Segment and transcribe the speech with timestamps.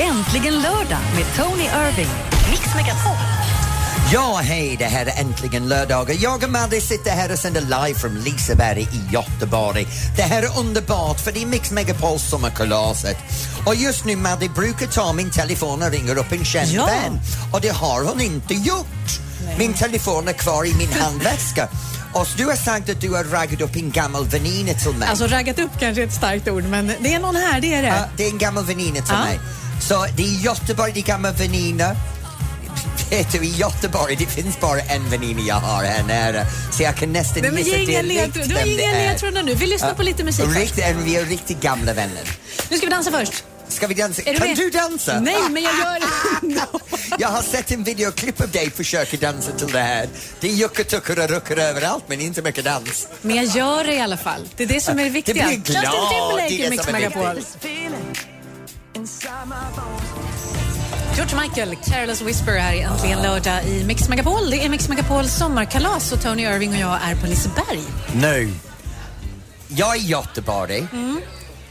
[0.00, 2.08] Äntligen lördag med Tony Irving.
[2.50, 3.16] Mix Megapol.
[4.12, 6.16] Ja, hej, det här är äntligen lördagar.
[6.20, 9.86] Jag och Madde sitter här och sänder live från Liseberg i Göteborg.
[10.16, 13.16] Det här är underbart för det är Mix Megapols sommarkalaset.
[13.66, 16.86] Och just nu Madde brukar ta min telefon och ringer upp en känd Ja.
[16.86, 17.20] vän.
[17.52, 18.86] Och det har hon inte gjort.
[19.58, 21.68] Min telefon är kvar i min handväska.
[22.12, 25.08] Och du har sagt att du har raggat upp en gammal väninna till mig.
[25.08, 27.82] Alltså raggat upp kanske är ett starkt ord, men det är någon här, det är
[27.82, 27.88] det.
[27.88, 29.24] Ja, det är en gammal väninna till Ja.
[29.24, 29.40] mig.
[29.80, 31.96] Så det är Göteborg, det är gammal väninna.
[33.10, 36.46] Vet du, i Göteborg det finns bara en väninna jag har här nära.
[36.72, 39.08] Så jag kan nästan Nej, men gissa inga direkt vem det inga är.
[39.12, 39.54] ledtrådar nu.
[39.54, 40.58] Vi lyssnar på lite musik först.
[40.58, 42.22] Rikt, vi är riktigt gamla vänner.
[42.70, 43.44] Nu ska vi dansa först.
[43.68, 44.22] Ska vi dansa?
[44.22, 44.56] Är du kan med?
[44.56, 45.20] du dansa?
[45.20, 46.06] Nej, men jag gör det.
[47.18, 50.08] Jag har sett en videoklipp av dig försöka dansa till det här.
[50.40, 53.08] Det är juckatuckor och ruckor överallt men inte mycket dans.
[53.22, 54.48] Men jag gör det i alla fall.
[54.56, 55.34] Det är det som är det viktiga.
[55.46, 58.35] blir Justin glad, det är det som är viktigt.
[61.14, 64.50] George Michael, Careless Whisper här Äntligen lördag i Mix Megapol.
[64.50, 67.80] Det är Mix Megapols sommarkalas och Tony Irving och jag är på Liseberg.
[68.14, 68.52] Nu.
[69.68, 70.86] Jag är i Göteborg.
[70.92, 71.20] Mm.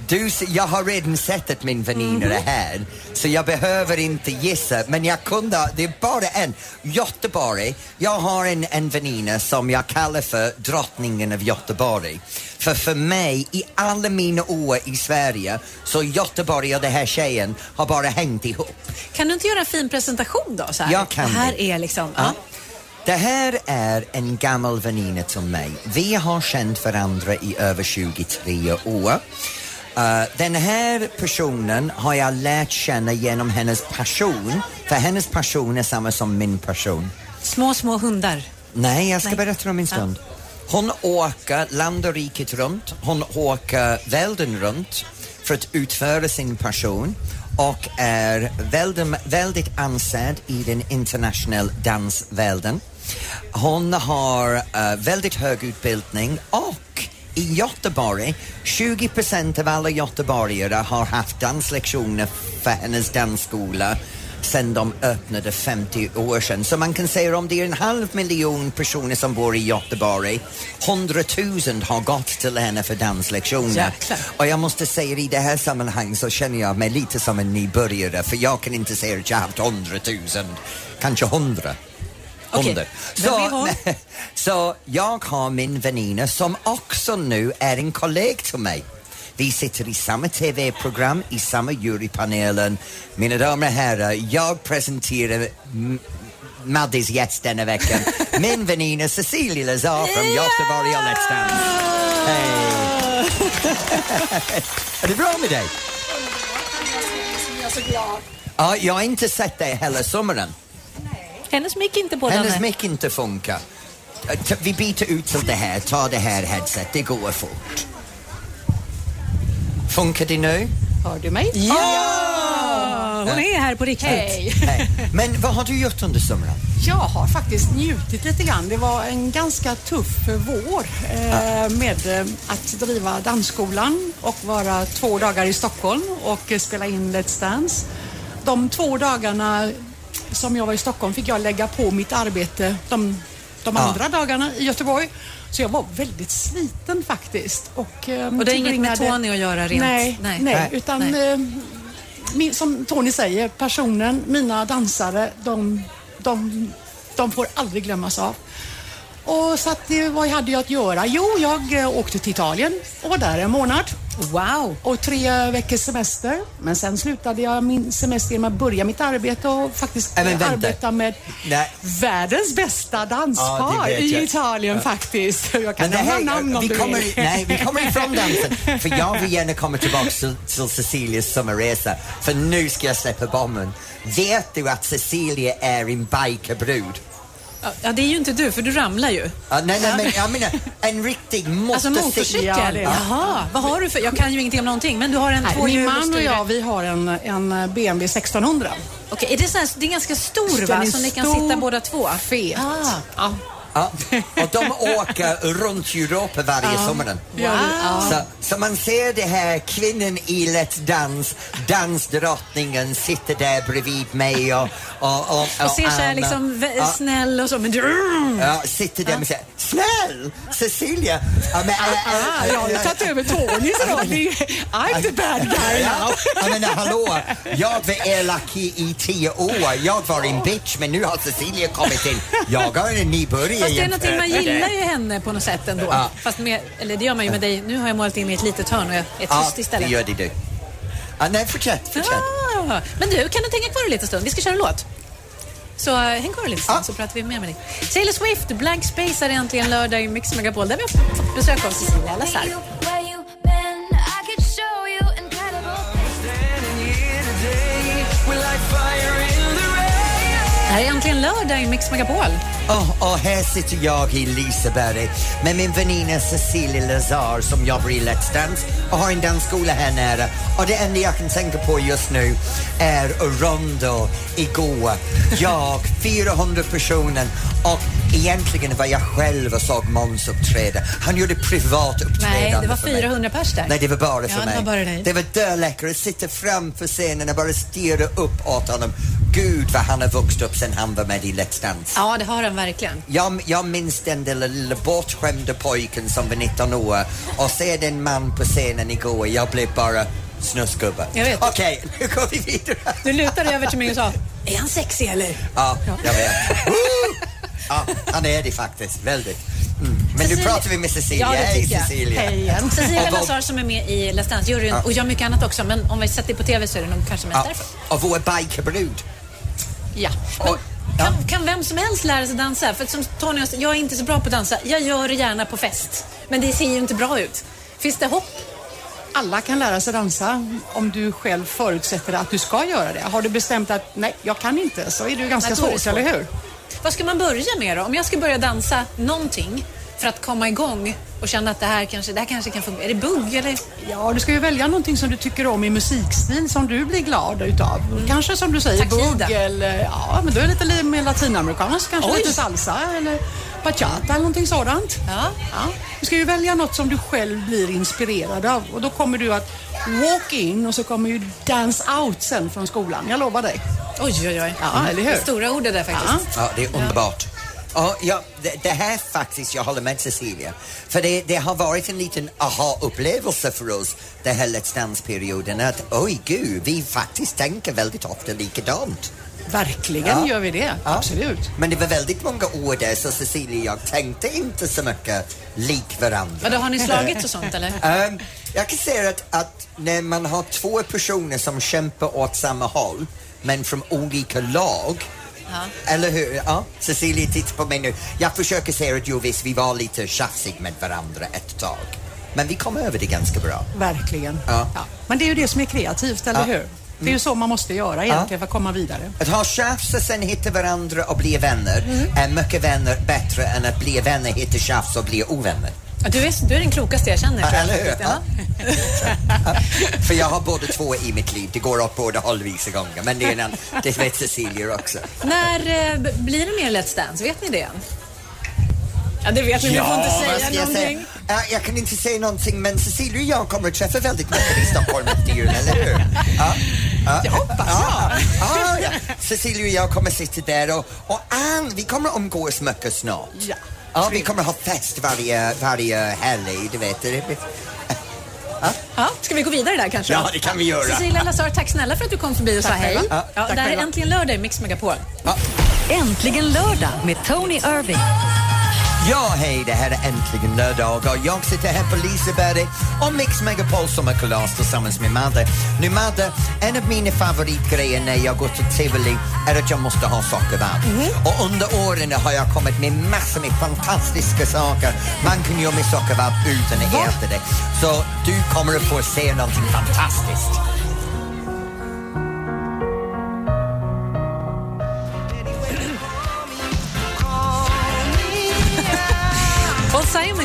[0.07, 4.83] Du, jag har redan sett att min väninna är här, så jag behöver inte gissa.
[4.87, 6.53] Men jag kunde, det är bara en.
[6.81, 12.19] Göteborg, jag har en, en väninna som jag kallar för drottningen av Göteborg.
[12.57, 17.55] För för mig, i alla mina år i Sverige, så Göteborg och den här tjejen
[17.75, 18.75] har bara hängt ihop.
[19.13, 20.65] Kan du inte göra en fin presentation då?
[20.71, 20.91] Så här?
[20.91, 22.09] Jag kan Det här är liksom...
[22.15, 22.33] Ja.
[23.05, 25.71] Det här är en gammal väninna till mig.
[25.83, 29.19] Vi har känt varandra i över 23 år.
[29.97, 35.83] Uh, den här personen har jag lärt känna genom hennes passion, för hennes passion är
[35.83, 37.09] samma som min passion.
[37.41, 38.43] Små, små hundar.
[38.73, 39.38] Nej, jag ska Nej.
[39.38, 40.19] berätta om en stund.
[40.67, 45.05] Hon åker land och riket runt, hon åker världen runt
[45.43, 47.16] för att utföra sin passion
[47.57, 52.81] och är väldigt, väldigt ansedd i den internationella dansvärlden.
[53.51, 56.94] Hon har eh, väldigt hög utbildning och
[57.35, 62.28] i Göteborg, 20 procent av alla göteborgare har haft danslektioner
[62.62, 63.97] för hennes dansskola
[64.46, 66.63] sedan de öppnade 50 år sedan.
[66.63, 70.40] Så man kan säga om det är en halv miljon personer som bor i Göteborg,
[70.88, 73.75] 100 000 har gått till henne för danslektioner.
[73.75, 74.19] Jäklar.
[74.38, 77.53] Och jag måste säga i det här sammanhanget så känner jag mig lite som en
[77.53, 80.00] nybörjare för jag kan inte säga att jag har haft 100
[80.35, 80.45] 000,
[81.00, 81.62] kanske 100.
[81.62, 81.75] Okej, Hundra.
[82.55, 83.29] Men vi Så,
[84.35, 88.83] så jag har min väninna som också nu är en kollega till mig.
[89.38, 92.77] Vi sitter i samma TV-program, i samma jurypanelen.
[93.15, 95.99] Mina damer och herrar, jag presenterar M-
[96.63, 97.99] Maddis gäst denna veckan.
[98.39, 101.55] Min väninna Cecilia Lazar från Göteborg och Let's Dance.
[102.27, 103.25] Hej!
[105.03, 105.65] är det bra med dig?
[108.57, 110.49] Ja, jag har inte sett dig hela sommaren.
[111.55, 113.59] Hennes mick inte på Hennes mick inte funkar.
[114.29, 117.85] Eh, Vi byter ut till det här, ta det här headset, det går fort.
[119.95, 120.67] Funkar det nu?
[121.05, 121.51] Hör du mig?
[121.53, 123.25] Ja!
[123.29, 124.07] Hon är här på riktigt.
[124.09, 124.53] Hej.
[125.13, 126.53] Men vad har du gjort under sommaren?
[126.88, 128.69] Jag har faktiskt njutit lite grann.
[128.69, 130.17] Det var en ganska tuff
[130.47, 136.85] vår eh, med eh, att driva dansskolan och vara två dagar i Stockholm och spela
[136.85, 137.85] in Let's Dance.
[138.45, 139.71] De två dagarna
[140.35, 143.22] som jag var i Stockholm fick jag lägga på mitt arbete de,
[143.63, 143.81] de Ja.
[143.81, 145.09] andra dagarna i Göteborg.
[145.51, 147.72] Så jag var väldigt sliten faktiskt.
[147.75, 149.81] Och, eh, Och det är inget med Tony att göra rent?
[149.81, 150.40] Nej, Nej.
[150.41, 150.69] nej.
[150.72, 151.31] Utan Nej.
[151.34, 151.40] eh,
[152.34, 155.84] min, som Tony säger, personen, mina dansare, de,
[156.18, 156.68] de,
[157.16, 158.35] de får aldrig glömmas av.
[159.24, 161.06] Och så att, vad hade jag att göra?
[161.06, 163.85] Jo, jag eh, åkte till Italien och var där en månad
[164.17, 164.75] Wow!
[164.83, 166.39] och tre veckors semester.
[166.61, 171.13] Men sen slutade jag min semester genom att börja mitt arbete och faktiskt arbeta med
[171.49, 171.71] Nej.
[171.81, 174.23] världens bästa Ja, danspar vet i.
[174.23, 175.53] Italien faktiskt.
[175.63, 177.13] Jag kan nämna namn om vi du kommer, vill.
[177.17, 178.79] nej, vi kommer ifrån dansen.
[178.79, 181.95] För jag vill gärna komma tillbaka till, till Cecilias sommarresa.
[182.21, 183.73] För nu ska jag släppa bomben.
[184.03, 187.00] Vet du att Cecilia är en bikerbrud?
[187.81, 189.29] Ja, det är ju inte du, för du ramlar ju.
[189.50, 190.50] Ja, nej, nej, men jag menar
[190.81, 192.06] en riktig Alltså motorcykel.
[192.06, 192.75] motorcykel?
[192.75, 192.94] Ja.
[193.09, 194.00] Jaha, vad har du för...
[194.00, 196.45] Jag kan ju ingenting om någonting, men du har en Nej, min man och jag,
[196.45, 198.69] vi har en, en BMW 1600.
[199.09, 200.85] Okej, är det, så här, det är ganska stor va?
[200.85, 202.09] Så ni kan sitta båda två?
[202.19, 202.59] Fet.
[202.59, 202.91] Ah.
[203.15, 203.33] Ja.
[203.75, 203.92] Ja,
[204.44, 207.19] och de åker runt Europa varje sommaren.
[207.36, 207.57] Gör det.
[207.83, 208.01] Ja.
[208.42, 211.36] Så, så man ser det här kvinnan i Let's Dance,
[211.68, 214.68] dansdrottningen sitter där bredvid mig och,
[215.00, 216.88] och, och, Och ser så här liksom Ja.
[216.88, 217.95] snäll och så, men du...
[218.39, 221.19] Ja, sitter där och säger snäll Cecilia.
[221.54, 224.00] Ja, men, Ah, jag har ju tagit över Tonys roll.
[224.71, 227.18] I'm the bad guy Ja, jag menar hallå,
[227.56, 229.74] jag var elak i, i tio år.
[229.83, 232.21] Jag var en bitch men nu har Cecilia kommit in.
[232.50, 235.67] Jag har en nybörjare Fast det är någonting, man gillar ju henne på något sätt
[235.67, 235.85] ändå.
[235.89, 236.09] Ja.
[236.21, 237.62] Fast med, eller det gör man ju med dig.
[237.67, 239.53] Nu har jag målat in mig i ett litet hörn och jag är tyst Ja,
[239.57, 239.88] istället.
[239.89, 240.29] det gör det du.
[241.19, 242.13] Ja, nej, fortsätt, fortsätt.
[242.69, 244.23] Ah, men du, kan du tänka kvar en liten stund?
[244.23, 244.85] Vi ska köra en låt.
[245.77, 246.83] Så uh, häng kvar en liten stund Ja.
[246.83, 247.56] så pratar vi mer med dig.
[247.94, 251.65] Taylor Swift, Blank Space är äntligen lördag i Mix Megapol där vi har fått besök
[251.65, 252.45] av Cecilia Lazar.
[260.75, 262.31] Här är äntligen lördag i Mix Megapol.
[262.68, 265.10] Och, och här sitter jag i Liseberg
[265.44, 269.92] med min väninna Cecilia Lazar som jobbar i Let's Dance och har en dansskola här
[269.92, 270.25] nära.
[270.60, 272.36] Och det enda jag kan tänka på just nu
[272.80, 273.10] är
[273.42, 274.92] Rondo igår.
[275.39, 277.25] Jag, 400 personer
[277.63, 277.80] och
[278.16, 280.80] egentligen var jag själv och såg Måns uppträda.
[281.01, 283.01] Han gjorde privat uppträdande Nej, det var för mig.
[283.01, 283.66] 400 pers där.
[283.69, 284.56] Nej, det var bara Ja, för det mig.
[284.56, 285.01] var bara dig.
[285.04, 288.94] Det var döläckert att sitta framför scenen och bara stirra upp åt honom.
[289.35, 291.91] Gud vad han har vuxit upp sen han var med i Let's Dance.
[291.95, 293.03] Ja, det har han verkligen.
[293.07, 297.05] Jag, jag minns den där lilla bortskämda pojken som var 19 år
[297.37, 299.27] och se den man på scenen igår.
[299.27, 300.05] Jag blev bara
[300.39, 301.07] snusgubbe.
[301.13, 301.39] Vet.
[301.43, 302.77] Okej, nu går vi vidare.
[303.03, 304.11] Du lutade över till mig och sa,
[304.45, 305.37] är han sexig eller?
[305.55, 306.31] Ja, jag vet.
[307.69, 309.03] Ja, han är det faktiskt.
[309.03, 309.37] Väldigt.
[309.81, 309.95] Mm.
[310.17, 311.27] Men nu Cecilia- pratar vi med Cecilia.
[311.33, 311.67] Ja, Hej.
[311.67, 312.21] Cecilia.
[312.21, 312.69] Hej igen.
[312.71, 314.81] Cecilia Lazar som är med i Let's Dance-juryn Ja.
[314.83, 315.63] och gör mycket annat också.
[315.63, 317.65] Men om vi sett det på TV så är det nog kanske mest Ja, därför.
[317.95, 319.03] och vår bikerbrud.
[319.95, 320.09] Ja.
[320.39, 320.59] Och-.
[320.97, 322.74] Kan, kan vem som helst lära sig dansa?
[322.74, 324.57] För som Tony sa, jag är inte så bra på att dansa.
[324.63, 326.06] Jag gör det gärna på fest.
[326.30, 327.45] Men det ser ju inte bra ut.
[327.77, 328.30] Finns det hopp?
[329.13, 333.00] Alla kan lära sig dansa om du själv förutsätter att du ska göra det.
[333.01, 335.80] Har du bestämt att nej, jag kan inte så är det ju ganska Nej, det
[335.80, 336.27] svårt, eller hur?
[336.83, 337.83] Vad ska man börja med då?
[337.83, 339.65] Om jag ska börja dansa någonting
[339.97, 342.83] för att komma igång och känna att det här kanske, det här kanske kan fungera.
[342.83, 343.56] Är det bugg eller?
[343.89, 347.00] Ja, du ska ju välja någonting som du tycker om i musikstil som du blir
[347.01, 347.80] glad utav.
[348.07, 351.92] Kanske som du säger bugg eller ja, men då är det lite li- mer latinamerikanskt.
[351.92, 352.18] Kanske Oj.
[352.18, 353.19] lite salsa eller
[353.63, 354.95] bachata eller någonting sådant.
[355.07, 355.24] Ja.
[355.51, 355.71] Ja.
[356.00, 359.33] Du ska ju välja något som du själv blir inspirerad av och då kommer du
[359.33, 359.51] att
[359.88, 363.06] walk in och så kommer ju dance out sen från skolan.
[363.09, 363.62] Jag lovar dig.
[364.01, 364.53] Oj, oj, oj.
[364.62, 365.12] Ja, eller hur?
[365.12, 366.38] Det är stora ord det där faktiskt.
[366.38, 367.25] Ja, det är underbart.
[367.75, 370.54] Ja, ja, det, det här faktiskt, jag håller med Cecilia.
[370.88, 375.62] För det, det har varit en liten aha-upplevelse för oss den här Let's Dance-perioden.
[375.62, 379.13] Att oj gud, vi faktiskt tänker väldigt ofta likadant.
[379.51, 380.27] Verkligen Ja.
[380.27, 380.74] gör vi det.
[380.83, 380.95] Ja.
[380.98, 381.39] Absolut.
[381.60, 385.38] Men det var väldigt många år där så Cecilia och jag tänkte inte så mycket
[385.56, 386.38] lik varandra.
[386.44, 387.74] Vadå, har ni slagits och sånt eller?
[387.81, 388.19] Ehm,
[388.54, 393.06] jag kan säga att, att när man har två personer som kämpar åt samma håll
[393.42, 395.06] men från olika lag
[395.86, 396.42] Eller hur?
[396.45, 397.94] Ja, Cecilia tittar på mig nu.
[398.19, 401.77] Jag försöker säga att jo visst, vi var lite tjafsig med varandra ett tag.
[402.33, 403.63] Men vi kom över det ganska bra.
[403.77, 404.39] Verkligen.
[404.47, 404.68] Ja.
[405.07, 406.45] Men det är ju det som är kreativt, eller Ja.
[406.45, 406.68] hur?
[407.00, 409.12] Det är ju så man måste göra egentligen för att komma vidare.
[409.19, 413.65] Att ha tjafs och sen hitta varandra och bli vänner är mycket vänner bättre än
[413.65, 415.71] att bli vänner, hitta tjafs och bli ovänner.
[416.03, 417.42] Ja, Du är, du är den klokaste jag känner.
[417.42, 417.95] Ja, eller hur?
[418.00, 418.13] Ja.
[420.07, 423.02] För jag har både två i mitt liv, det går åt båda håll vissa gånger.
[423.04, 423.52] Men det, är en,
[423.84, 425.00] det vet Cecilia också.
[425.24, 427.24] När eh, blir det mer Let's Dance?
[427.24, 427.69] Vet ni det än?
[429.24, 429.69] Ja, det vet ni.
[429.69, 431.06] Ni får inte vad säga ska jag någonting.
[431.28, 434.57] Ja, jag kan inte säga någonting men Cecilia och jag kommer att träffa väldigt mycket
[434.57, 435.92] i Stockholm efter jul, eller hur?
[436.38, 436.54] Ja.
[437.06, 437.19] Ja.
[437.24, 438.22] Det hoppas Ja, jag.
[438.40, 439.13] ja, ja.
[439.19, 443.30] Cecilia och jag kommer sitta där och, och Ann, vi kommer umgås mycket snart.
[443.40, 443.56] Ja.
[443.94, 447.02] Ja, vi kommer ha fest varje, varje helg, du vet.
[448.95, 450.14] Ja, ska vi gå vidare där kanske?
[450.14, 450.84] Ja, det kan vi göra.
[450.84, 453.00] Cecilia Lazar, tack snälla för att du kom förbi och sa Tack hej.
[453.10, 453.78] Ja, Ja, det här är.
[453.78, 454.94] Äntligen lördag i Mix Megapol.
[455.90, 457.98] Äntligen lördag med Tony Irving.
[459.09, 462.68] Ja, hej, det här är äntligen lördag och jag sitter här på Liseberg
[463.02, 465.47] och Mix Megapol sommarkalas tillsammans med Madde.
[465.81, 466.31] Nu Madde,
[466.62, 470.81] en av mina favoritgrejer när jag går till tivoli är att jag måste ha sockervadd.
[471.28, 474.92] Och under åren har jag kommit med massor med fantastiska saker
[475.26, 477.42] man kan göra med sockervadd utan att äta det.
[477.81, 480.74] Så du kommer att få se någonting fantastiskt.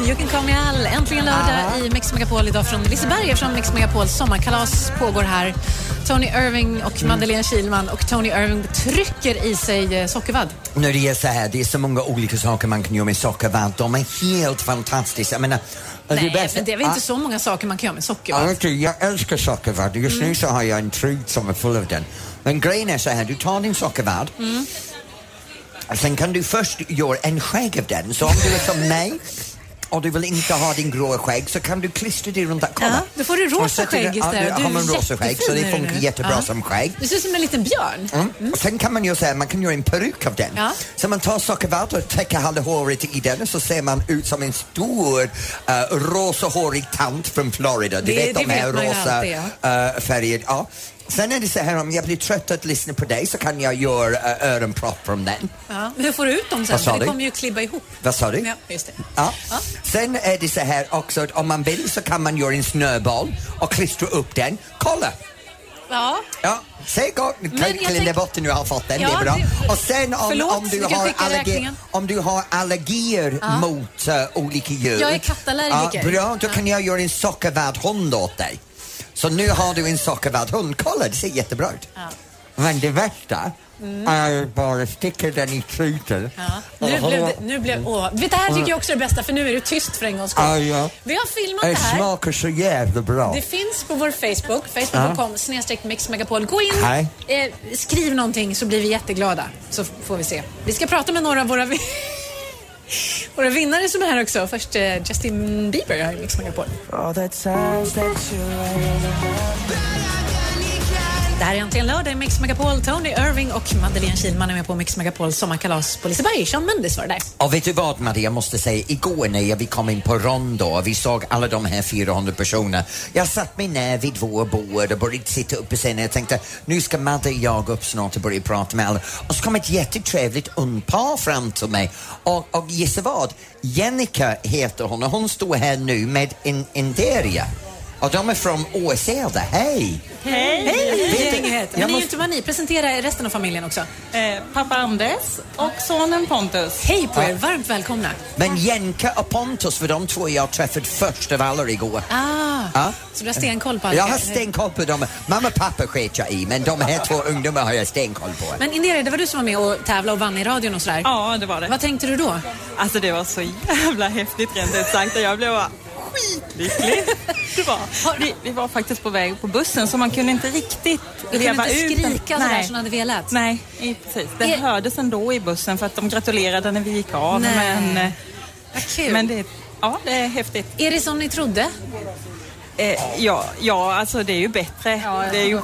[0.07, 0.87] You can call me Al.
[0.87, 5.55] Äntligen lördag i Mix Megapol idag från Liseberg eftersom Mix Megapols sommarkalas pågår här.
[6.07, 10.49] Tony Irving och Madeleine Kilman och Tony Irving trycker i sig eh, sockervadd.
[10.75, 13.17] Nu det är så här, det är så många olika saker man kan göra med
[13.17, 13.73] sockervadd.
[13.77, 15.35] De är helt fantastiska.
[15.35, 15.59] Jag menar,
[16.09, 18.05] Nej, bästa- men det är väl inte Ah, så många saker man kan göra med
[18.05, 18.57] sockervadd?
[18.61, 19.97] du, jag älskar sockervadd.
[19.97, 20.29] Just Mm.
[20.29, 22.05] nu så har jag en trud som är full av den.
[22.43, 24.67] Men grejen är så här, du tar din sockervadd Mm.
[25.95, 28.15] sen kan du först göra en skägg av den.
[28.15, 29.19] Så om du är som mig
[29.91, 32.71] och du vill inte ha din gråa skägg så kan du klistra det runt där.
[32.75, 32.91] Kolla.
[32.91, 34.49] Ja, då får du rosa skägg istället.
[34.49, 36.43] Ja, Du har man rosa skägg så det funkar jättebra Ja.
[36.43, 36.93] som skägg.
[37.01, 38.09] Du ser ut som en liten björn.
[38.13, 38.53] Mm.
[38.53, 40.51] Och sen kan man ju säga, man kan göra en peruk av den.
[40.57, 40.73] Ja.
[40.97, 44.27] Så man tar sockervadd och täcker halva håret i den och så ser man ut
[44.27, 45.29] som en stor uh,
[45.99, 48.01] rosahårig tant från Florida.
[48.01, 50.43] Du Det- vet det de här vet rosa alltid, uh, färger.
[50.47, 50.67] Ja.
[51.11, 53.61] Sen är det så här, om jag blir trött att lyssna på dig så kan
[53.61, 55.49] jag göra uh, öronpropp från den.
[55.69, 55.93] Ja.
[55.97, 56.73] Hur får du ut dem sen?
[56.73, 57.09] Vad sa För det du?
[57.11, 57.83] kommer ju klibba ihop.
[58.03, 58.39] Vad sa du?
[58.39, 58.93] Ja, just det.
[59.17, 59.35] Ja.
[59.51, 59.59] Ja.
[59.83, 62.65] Sen är det så här också att om man vill så kan man göra en
[62.65, 64.59] snöboll och klistra upp den.
[64.79, 65.13] Kolla!
[65.91, 66.21] Ja.
[66.43, 66.61] Ja,
[67.15, 67.37] gott.
[67.41, 69.37] Kan jag tänk- Botten nu har fått den, Ja, det är bra.
[69.63, 71.77] det- Och sen om, Förlåt, om, du kan har skicka allergi, räkningen.
[71.91, 75.01] om du har allergier mot uh, olika djur.
[75.01, 76.05] Jag är kattallergiker.
[76.05, 78.61] Ja, bra, då kan jag göra en sockervadd hund åt dig.
[79.21, 80.77] Så nu har du en sockervadd hund.
[80.83, 81.89] Kolla, det ser jättebra ut.
[82.55, 83.53] Men det värsta
[84.09, 86.31] är bara sticka den i truten.
[86.37, 86.43] Ja.
[86.79, 88.09] Nu blev det, nu blev, åh.
[88.13, 90.07] Vet, det här tycker jag också är det bästa för nu är det tyst för
[90.07, 90.45] en gångs skull.
[90.45, 90.91] Ja, ja.
[91.03, 91.97] Vi har filmat det Det här.
[91.97, 93.33] smakar så jävla bra.
[93.35, 96.47] Det finns på vår Facebook, facebook.com snedstreck mixmegapol.
[96.47, 96.85] Gå in,
[97.27, 99.45] eh, skriv någonting så blir vi jätteglada.
[99.71, 100.43] Så får vi se.
[100.65, 101.65] Vi ska prata med några av våra,
[103.35, 104.47] våra vinnare som är här också.
[104.47, 106.65] Först eh, Justin Bieber här i Mix Megapol.
[111.41, 112.81] Det här är äntligen lördag i Mix Megapol.
[112.81, 116.47] Tony Irving och Madeleine Kilman är med på Mix Megapol sommarkalas på Liseberg.
[116.47, 117.23] Sean Mendes var det där.
[117.37, 120.65] Och vet du vad Maria, jag måste säga, igår när vi kom in på Rondo
[120.65, 122.85] och vi såg alla de här 400 personerna.
[123.13, 125.99] Jag satt mig ner vid vår bord och började sitta uppe på scenen.
[125.99, 129.01] Jag tänkte, nu ska Madde och jag upp snart och börja prata med alla.
[129.29, 131.91] Och så kom ett jättetrevligt ungpar fram till mig
[132.25, 133.33] och, och gissa vad?
[133.61, 137.47] Jennica heter hon och hon står här nu med en Inderia.
[138.01, 139.41] Och de är från Åseda.
[139.41, 140.01] Hej!
[140.23, 140.65] Hej!
[141.19, 141.71] Du- Gänget.
[141.73, 142.43] Men ni är ju måste- inte bara ni.
[142.43, 143.81] Presentera resten av familjen också.
[144.13, 146.85] Eh, pappa Anders och sonen Pontus.
[146.85, 147.35] Hej på er.
[147.35, 148.09] Varmt välkomna.
[148.37, 152.03] Men Jenka och Pontus var de två jag träffade först av alla igår.
[152.11, 152.93] Ah, Ja.
[153.15, 153.97] Så du har stenkoll på allt?
[153.97, 155.07] Jag har stenkoll på dem.
[155.27, 158.45] Mamma och pappa sket jag i, men de här två ungdomar har jag stenkoll på.
[158.59, 160.83] Men Indira, det var du som var med och tävlade och vann i radion och
[160.83, 161.01] sådär.
[161.05, 161.69] Ja, det var det.
[161.69, 162.41] Vad tänkte du då?
[162.77, 165.71] Alltså det var så jävla häftigt rent ut sagt jag blev bara
[166.21, 167.05] skitlycklig.
[167.57, 167.79] Det var.
[168.19, 171.01] Vi, vi var faktiskt på väg på bussen så man kunde inte riktigt
[171.33, 172.65] Du leva kunde inte ut den- skrika sådär Nej.
[172.65, 173.31] som du hade velat?
[173.31, 173.59] Nej,
[174.05, 174.29] precis.
[174.39, 177.41] Det Är- hördes ändå i bussen för att de gratulerade när vi gick av.
[177.41, 177.53] Nej.
[177.57, 178.13] Men, eh,
[178.75, 179.13] Vad kul.
[179.13, 179.45] men det,
[179.81, 180.67] ja, det är häftigt.
[180.77, 181.69] Är det som ni trodde?
[182.77, 185.03] Eh, ja, ja, alltså det är ju bättre.
[185.33, 185.61] det är ju,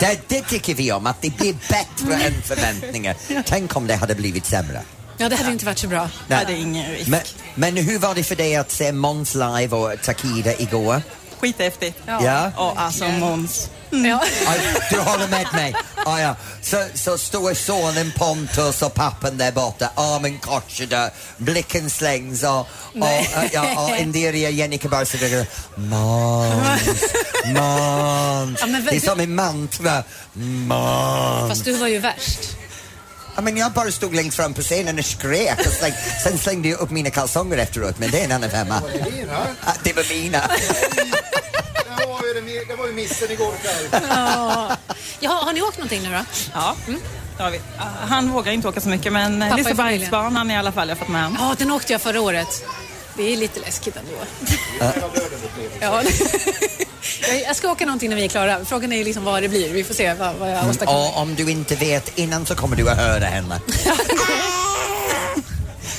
[0.00, 3.16] Det, det tycker vi om, att det blir bättre än förväntningar.
[3.46, 4.82] Tänk om det hade blivit sämre.
[5.18, 6.08] Ja, det hade inte varit så bra.
[6.28, 7.08] ja, det är ingen risk.
[7.08, 7.20] Men,
[7.54, 11.02] men hur var det för dig att se Måns live och Takida igår?
[11.40, 11.98] Skithäftigt.
[12.06, 12.52] Ja.
[12.56, 13.70] Och alltså Måns.
[13.90, 14.22] Ja.
[14.46, 14.54] Ja,
[14.90, 15.74] du håller med mig?
[16.04, 16.36] Ja, ja.
[16.62, 23.44] Så, så står sonen Pontus och pappan där borta, armen korsade, blicken slängs och, och,
[23.52, 25.46] ja, och Indiria Jennica bara sitter där.
[25.76, 27.00] Måns,
[27.44, 28.60] Måns.
[28.60, 30.02] Ja, Det är som en mantra.
[30.32, 31.48] Måns.
[31.48, 32.56] Fast du var ju värst.
[33.36, 35.92] Ja, men jag bara stod längst fram på scenen och skrek och släng,
[36.24, 38.82] sen slängde jag upp mina kalsonger efteråt, men det är en annan femma.
[39.28, 40.38] Ja, Det var mina.
[41.98, 44.02] Det var ju, det, det var ju missen igår kväll.
[45.20, 46.24] Jaha, har ni åkt någonting nu då?
[46.54, 46.76] Ja,
[47.38, 47.58] har vi.
[47.78, 51.00] Ah, Han vågar inte åka så mycket men Pappa Lisebergsbanan i alla fall, jag har
[51.00, 51.38] fått med honom.
[51.40, 52.64] Ja, den åkte jag förra året.
[53.16, 54.12] Det är lite läskigt ändå.
[55.80, 56.02] ja.
[57.46, 58.64] Jag- ska åka någonting när vi är klara.
[58.64, 59.72] Frågan är liksom vad det blir.
[59.72, 61.00] Vi får se vad, vad jag åstadkommer.
[61.00, 63.60] Och om du inte vet innan så kommer du att höra henne.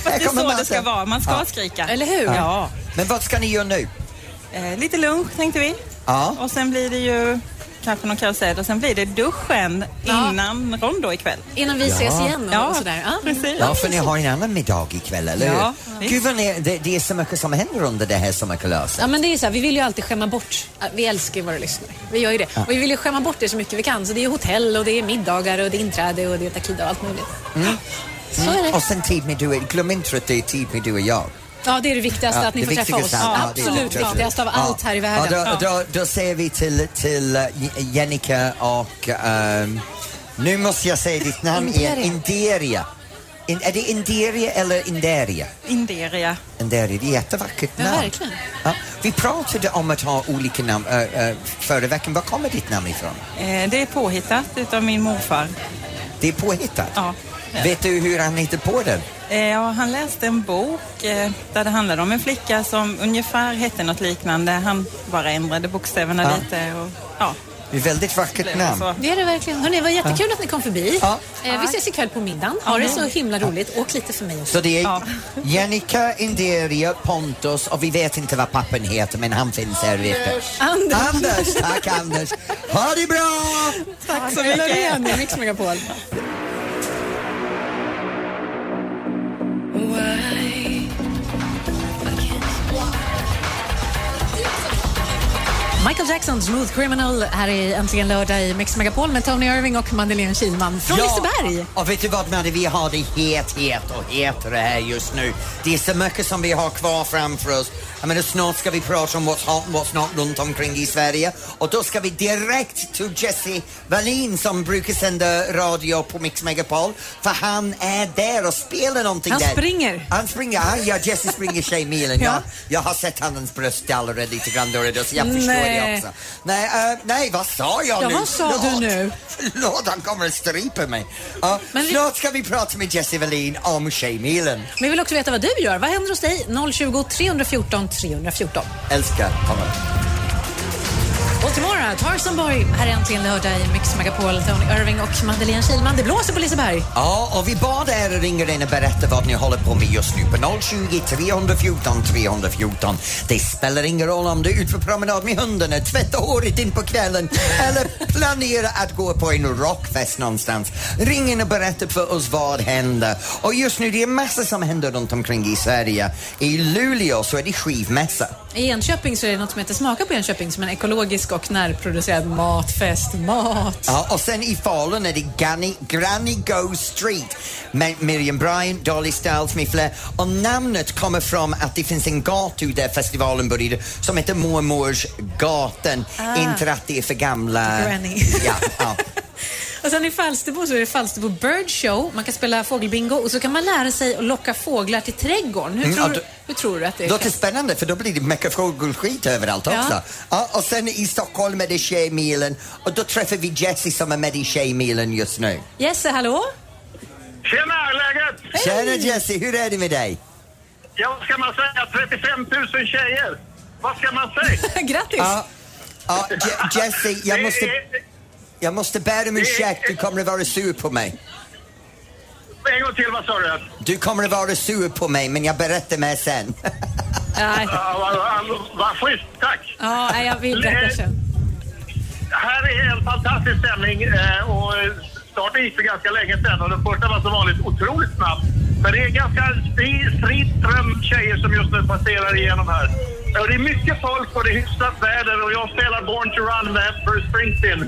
[0.03, 1.45] Det är så det ska vara, man ska Ja.
[1.45, 1.87] skrika.
[1.87, 2.23] Eller hur?
[2.25, 2.69] Ja.
[2.97, 3.87] Men vad ska ni göra nu?
[4.53, 5.75] Eh, lite lunch tänkte vi.
[6.05, 6.35] Ja.
[6.39, 7.39] Och sen blir det ju
[7.85, 10.29] kanske någon karusell och sen blir det duschen Ja.
[10.29, 11.39] innan Rondo ikväll.
[11.55, 13.03] Innan vi ses igen och, Ja, och sådär.
[13.05, 13.11] Ja.
[13.23, 13.55] precis.
[13.59, 15.55] Ja, för ni har en annan middag ikväll, eller hur?
[15.55, 15.73] Ja.
[16.01, 18.97] Gud vad ni, det, det är så mycket som händer under det här sommarkalaset.
[19.01, 21.41] Ja men det är så här, vi vill ju alltid skämma bort, vi älskar ju
[21.45, 21.91] våra lyssnare.
[22.11, 22.47] Vi gör ju det.
[22.57, 24.05] Och vi vill ju skämma bort det så mycket vi kan.
[24.05, 26.49] Så det är hotell och det är middagar och det är inträde och det är
[26.49, 27.23] takida och allt möjligt.
[28.31, 28.73] Så är det.
[28.73, 31.23] Och sen tid med du, glöm inte att det är tid med du och jag.
[31.65, 33.13] Ja det är det viktigaste, Ja, att ni får träffa oss.
[33.13, 34.09] ja, Absolut viktigaste.
[34.09, 34.51] viktigast av Ja.
[34.55, 35.39] allt här i världen.
[35.39, 37.45] Ja, då, då, då säger vi till, till uh,
[37.95, 39.79] Jennica och ehm,
[40.35, 42.85] nu måste jag säga ditt namn igen, Inderia.
[43.47, 45.45] In, är det Inderia eller Inderia?
[45.67, 46.37] Inderia.
[46.59, 48.01] Inderia, det är jättevackert Ja, namn.
[48.01, 48.31] verkligen.
[48.63, 52.13] Ja, vi pratade om att ha olika namn äh, äh, förra veckan.
[52.13, 53.11] Var kommer ditt namn ifrån?
[53.39, 55.47] Eh, det är påhittat utav min morfar.
[56.19, 56.89] Det är påhittat?
[56.95, 57.13] Ja.
[57.63, 58.99] Vet du hur han hittade på den?
[59.29, 63.53] Eh, Ja, han läste en bok eh, där det handlade om en flicka som ungefär
[63.53, 64.51] hette något liknande.
[64.51, 66.29] Han bara ändrade bokstäverna Ja.
[66.43, 67.33] lite och ja.
[67.71, 68.79] Det är väldigt vackert namn.
[68.79, 68.93] Så.
[68.99, 69.59] Det är det verkligen.
[69.59, 70.99] Hörrni, det var jättekul att ni kom förbi.
[71.01, 71.19] Ja.
[71.43, 72.57] Eh, vi ses ikväll på middagen.
[72.65, 73.77] Ha det så himla roligt.
[73.77, 74.53] Åk lite för mig också.
[74.53, 75.01] Så det är Ja.
[75.43, 80.41] Jannica, Inderia, Pontus och vi vet inte vad pappan heter men han finns här ute.
[80.59, 80.93] Anders.
[81.13, 82.29] Anders, tack Anders.
[82.71, 83.41] Ha det bra!
[84.07, 84.57] Tack så mycket.
[84.57, 85.77] Loreen i Mix Megapol.
[95.87, 99.93] Michael Jackson, Smooth Criminal, här är Äntligen lördag i Mix Megapol med Tony Irving och
[99.93, 101.65] Madeleine Kilman från Liseberg.
[101.73, 105.33] och vet du vad Madde, vi har det het, het och hetare här just nu.
[105.63, 107.71] Det är så mycket som vi har kvar framför oss.
[108.05, 110.85] Jag menar, snart ska vi prata om what's hot and what's not runt omkring i
[110.85, 116.43] Sverige och då ska vi direkt till Jesse Wallin som brukar sända radio på Mix
[116.43, 119.51] Megapol för han är där och spelar någonting Han där.
[119.51, 120.07] springer.
[120.09, 122.19] Han springer, ja, Jesse springer Tjejmilen.
[122.23, 122.31] Ja.
[122.45, 122.51] ja.
[122.69, 125.81] Jag har sett hans bröst allerede lite grann då, då, så jag förstår Nej.
[125.91, 126.07] det också.
[126.43, 128.13] Nej, eh, nej, vad sa jag Ja, nu?
[128.13, 128.81] vad sa du Förlåt.
[128.81, 129.11] nu?
[129.27, 131.05] Förlåt, han kommer att strypa mig.
[131.41, 134.59] Ja, Men vi- Snart ska vi prata med Jesse Wallin om Tjejmilen.
[134.59, 135.77] Men vi vill också veta vad du gör.
[135.77, 136.45] Vad händer hos dig?
[136.73, 138.63] 020 314 314.
[138.91, 139.67] Älskar honom.
[141.43, 141.55] Och
[141.85, 142.63] tomorrow, Tarzan Boy.
[142.63, 144.41] Här är äntligen lördag i Mix Megapol.
[144.41, 145.95] Tony Irving och Madeleine Kilman.
[145.97, 146.83] Det blåser på Liseberg.
[146.95, 150.15] Ja, och vi bad er ringa in och berätta vad ni håller på med just
[150.15, 152.97] nu på 020 314 314.
[153.27, 156.71] Det spelar ingen roll om du är ute på promenad med hundarna, tvättar håret in
[156.71, 160.71] på kvällen eller planerar att gå på en rockfest någonstans.
[160.99, 163.15] Ring in och berätta för oss vad händer.
[163.41, 166.11] Och just nu det är massor som händer runt omkring i Sverige.
[166.39, 168.27] I Luleå så är det skivmässa.
[168.55, 171.31] I Enköping så är det något som heter Smaka på Enköping som är en ekologisk
[171.31, 171.51] och
[171.85, 173.13] närproducerad matfest.
[173.13, 173.77] Mat!
[173.87, 177.37] Ja, och sen i Falun är det Granny, Granny Go Street
[177.71, 179.89] med Miriam Bryant, Dolly Styles med flera.
[180.17, 185.05] Och namnet kommer från att det finns en gata där festivalen började som heter Mormors
[185.39, 186.05] gatan.
[186.37, 187.81] Inte att det är för gamla...
[187.81, 188.15] Granny.
[188.45, 188.95] Ja, ja.
[189.85, 192.11] Och sen i Falsterbo så är det Falsterbo Bird Show.
[192.15, 195.77] Man kan spela fågelbingo och så kan man lära sig att locka fåglar till trädgården.
[195.77, 198.21] Hur, Mm, tror, då- hur tror du att det Låter spännande för då blir det
[198.21, 199.79] mycket fågelskit överallt Ja.
[199.79, 200.01] också.
[200.29, 204.17] Ja, och sen i Stockholm är det Tjejmilen och då träffar vi Jessie som är
[204.17, 205.59] med i Tjejmilen just nu.
[205.77, 206.43] Jesse, hallå?
[207.43, 208.63] Tjena, läget?
[208.63, 210.17] Tjena Jessie, hur är det med dig?
[210.95, 211.87] Ja, vad ska man säga?
[212.07, 213.37] 35 000 tjejer.
[213.81, 214.81] Vad ska man säga?
[214.81, 215.17] Grattis!
[215.19, 215.47] Ja,
[216.07, 217.65] ja Je- Jessie, jag måste...
[218.65, 221.15] Jag måste be om ursäkt, du kommer att vara sur på mig.
[222.73, 223.59] En gång till, vad sa du?
[223.79, 226.53] Du kommer att vara sur på mig, men jag berättar mer sen.
[227.37, 227.67] Nej.
[227.71, 228.15] Ja,
[228.73, 229.77] vad, schysst, tack.
[229.79, 231.15] Ja, jag vill berätta sen.
[232.31, 233.97] Här är en fantastisk stämning
[234.47, 234.91] och eh,
[235.31, 238.39] starten gick för ganska länge sedan och den första var som vanligt otroligt snabb.
[238.81, 242.87] Men det är ganska stri- strid ström tjejer som just nu passerar igenom här.
[243.41, 246.41] Och det är mycket folk och det är hyfsat väder och jag spelar Born to
[246.49, 247.81] Run med Bruce Springsteen.